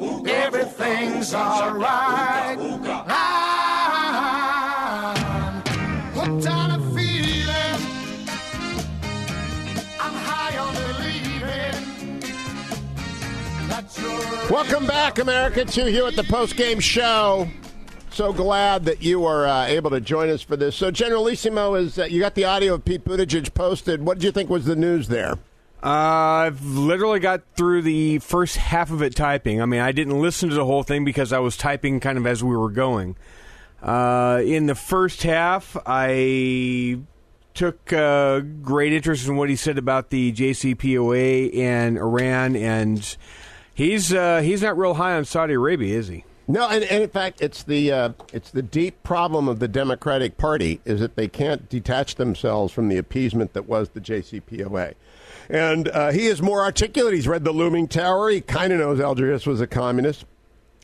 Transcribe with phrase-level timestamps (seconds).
[0.00, 2.56] Everything's alright.
[2.58, 3.22] I'm
[6.12, 7.80] hooked on a feeling.
[10.00, 11.74] I'm high on believing.
[14.48, 17.48] Welcome back, America, to you at the post game show.
[18.10, 20.76] So glad that you are uh, able to join us for this.
[20.76, 24.02] So, Generalissimo, is uh, you got the audio of Pete Buttigieg posted.
[24.02, 25.38] What did you think was the news there?
[25.82, 29.62] I've literally got through the first half of it typing.
[29.62, 32.26] I mean, I didn't listen to the whole thing because I was typing kind of
[32.26, 33.16] as we were going.
[33.80, 36.98] Uh, in the first half, I
[37.54, 43.16] took uh, great interest in what he said about the JCPOA and Iran, and
[43.72, 46.24] he's uh, he's not real high on Saudi Arabia, is he?
[46.50, 50.38] No, and, and in fact, it's the uh, it's the deep problem of the Democratic
[50.38, 54.94] Party is that they can't detach themselves from the appeasement that was the JCPOA.
[55.50, 57.12] And uh, he is more articulate.
[57.12, 58.30] He's read The Looming Tower.
[58.30, 60.24] He kind of knows Algiers was a communist.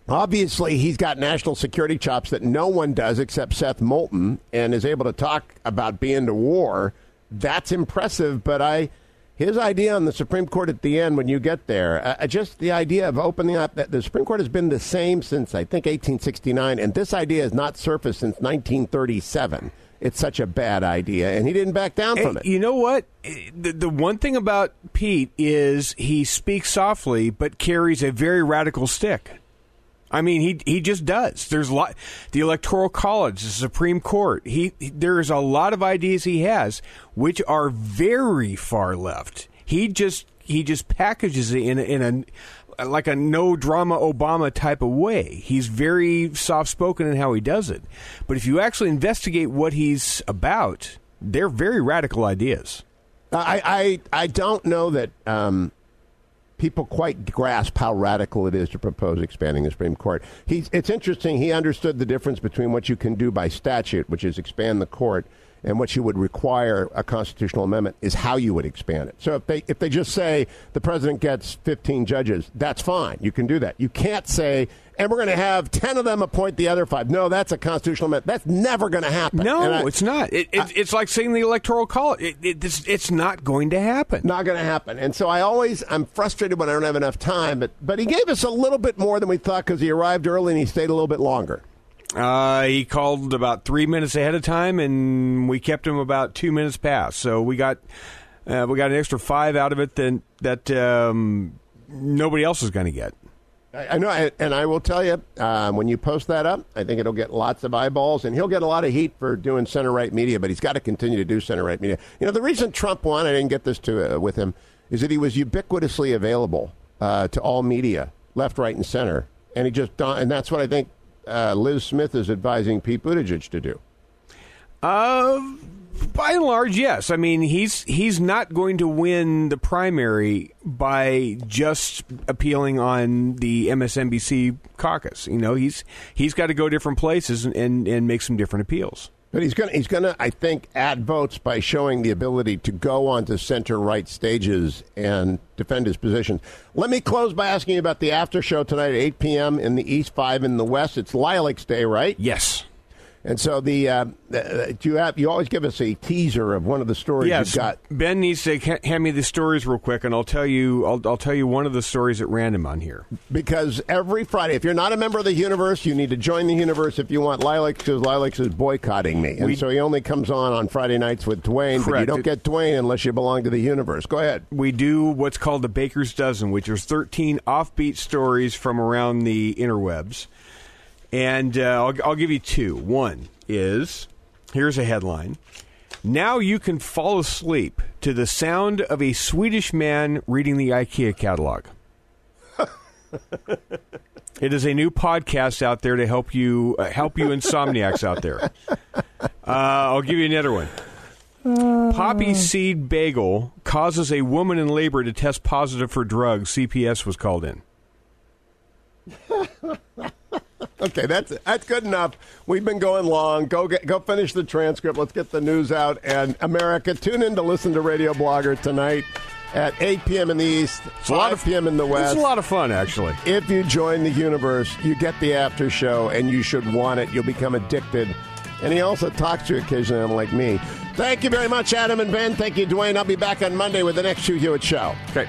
[0.07, 4.85] Obviously, he's got national security chops that no one does except Seth Moulton and is
[4.85, 6.93] able to talk about being to war.
[7.31, 8.91] That's impressive, but I.
[9.37, 12.61] His idea on the Supreme Court at the end, when you get there, uh, just
[12.61, 15.65] the idea of opening up that the Supreme Court has been the same since I
[15.65, 19.73] think 1869, and this idea has not surfaced since 1937
[20.05, 22.45] it's such a bad idea, and he didn't back down from it.
[22.45, 23.07] You know what?
[23.23, 28.87] The, the one thing about Pete is he speaks softly, but carries a very radical
[28.87, 29.41] stick.
[30.15, 31.49] I mean, he he just does.
[31.49, 31.97] There's a lot.
[32.31, 34.47] The Electoral College, the Supreme Court.
[34.47, 36.81] He, he there is a lot of ideas he has
[37.15, 39.49] which are very far left.
[39.65, 42.25] He just he just packages it in in
[42.79, 45.35] a like a no drama Obama type of way.
[45.35, 47.83] He's very soft spoken in how he does it.
[48.29, 52.85] But if you actually investigate what he's about, they're very radical ideas.
[53.33, 53.61] I
[54.13, 55.73] I, I don't know that um,
[56.65, 60.23] people quite grasp how radical it is to propose expanding the Supreme Court.
[60.47, 61.37] He's, it's interesting.
[61.37, 64.87] He understood the difference between what you can do by statute, which is expand the
[64.87, 65.27] court,
[65.65, 69.17] and what you would require a constitutional amendment is how you would expand it.
[69.19, 73.19] So if they if they just say the president gets 15 judges, that's fine.
[73.21, 73.75] You can do that.
[73.79, 77.11] You can't say and we're going to have 10 of them appoint the other five.
[77.11, 78.27] No, that's a constitutional amendment.
[78.27, 79.41] That's never going to happen.
[79.41, 80.33] No, I, it's not.
[80.33, 82.21] It, it, I, it's like saying the electoral college.
[82.23, 84.21] It, it's, it's not going to happen.
[84.25, 84.99] Not going to happen.
[84.99, 87.59] And so I always I'm frustrated when I don't have enough time.
[87.59, 90.27] But but he gave us a little bit more than we thought because he arrived
[90.27, 91.63] early and he stayed a little bit longer.
[92.15, 96.53] Uh, he called about three minutes ahead of time, and we kept him about two
[96.53, 97.19] minutes past.
[97.19, 97.79] So we got
[98.47, 101.59] uh, we got an extra five out of it than that um,
[101.89, 103.15] nobody else is going to get.
[103.73, 107.01] I, know, and I will tell you, uh, when you post that up, I think
[107.01, 109.91] it'll get lots of eyeballs, and he'll get a lot of heat for doing center
[109.91, 110.39] right media.
[110.39, 111.99] But he's got to continue to do center right media.
[112.21, 114.55] You know, the reason Trump won, I didn't get this to uh, with him,
[114.91, 119.27] is that he was ubiquitously available uh, to all media, left, right, and center,
[119.57, 120.89] and he just and that's what I think
[121.27, 123.81] uh, Lis Smith is advising Pete Buttigieg to do?
[124.83, 125.41] Uh,
[126.13, 127.11] by and large, yes.
[127.11, 133.69] I mean, he's he's not going to win the primary by just appealing on the
[133.69, 135.27] MSNBC caucus.
[135.27, 135.85] You know, he's
[136.15, 139.11] he's got to go different places and, and, and make some different appeals.
[139.35, 142.71] But he's going he's going to I think add votes by showing the ability to
[142.71, 146.41] go onto center right stages and defend his position.
[146.77, 149.59] Let me close by asking you about the after show tonight at 8 p.m.
[149.59, 150.97] in the East, 5 in the West.
[150.97, 152.15] It's Lilacs Day, right?
[152.17, 152.63] Yes.
[153.27, 156.83] And so the, uh, do you have you always give us a teaser of one
[156.83, 157.79] of the stories yes, you've got.
[157.91, 161.17] Ben needs to hand me the stories real quick, and I'll tell you I'll, I'll,
[161.17, 163.07] tell you one of the stories at random on here.
[163.33, 166.47] Because every Friday, if you're not a member of the Hughniverse, you need to join
[166.47, 169.81] the Hughniverse if you want Lilacs, because Lilacs is boycotting me, and we, so he
[169.81, 171.83] only comes on on Friday nights with Duane.
[171.83, 171.93] Correct.
[171.93, 174.07] But you don't get Duane unless you belong to the Hughniverse.
[174.07, 174.45] Go ahead.
[174.51, 179.55] We do what's called the Baker's Dozen, which is 13 offbeat stories from around the
[179.55, 180.27] interwebs.
[181.15, 182.75] And uh, I'll, I'll give you two.
[182.75, 184.09] One is
[184.53, 185.39] here's a headline.
[186.03, 191.17] Now you can fall asleep to the sound of a Swedish man reading the IKEA
[191.17, 191.67] catalog.
[194.41, 198.21] it is a new podcast out there to help you uh, help you insomniacs out
[198.21, 198.51] there.
[199.21, 200.69] Uh, I'll give you another one.
[201.93, 206.51] Poppy seed bagel causes a woman in labor to test positive for drugs.
[206.51, 207.63] CPS was called in.
[210.85, 212.13] Okay, that's that's good enough.
[212.47, 213.47] We've been going long.
[213.47, 214.99] Go get, go finish the transcript.
[214.99, 215.99] Let's get the news out.
[216.05, 219.05] And America, tune in to listen to Radio Blogger tonight
[219.55, 220.31] at 8 p.m.
[220.31, 221.69] in the East, it's 5 p.m.
[221.69, 222.13] in the West.
[222.13, 223.15] It's a lot of fun, actually.
[223.25, 227.09] If you join the Hughniverse, you get the after show, and you should want it.
[227.11, 228.15] You'll become addicted.
[228.63, 230.59] And he also talks to you occasionally, unlike me.
[230.95, 232.35] Thank you very much, Adam and Ben.
[232.35, 232.97] Thank you, Duane.
[232.97, 234.95] I'll be back on Monday with the next Hugh Hewitt show.
[235.11, 235.29] Okay.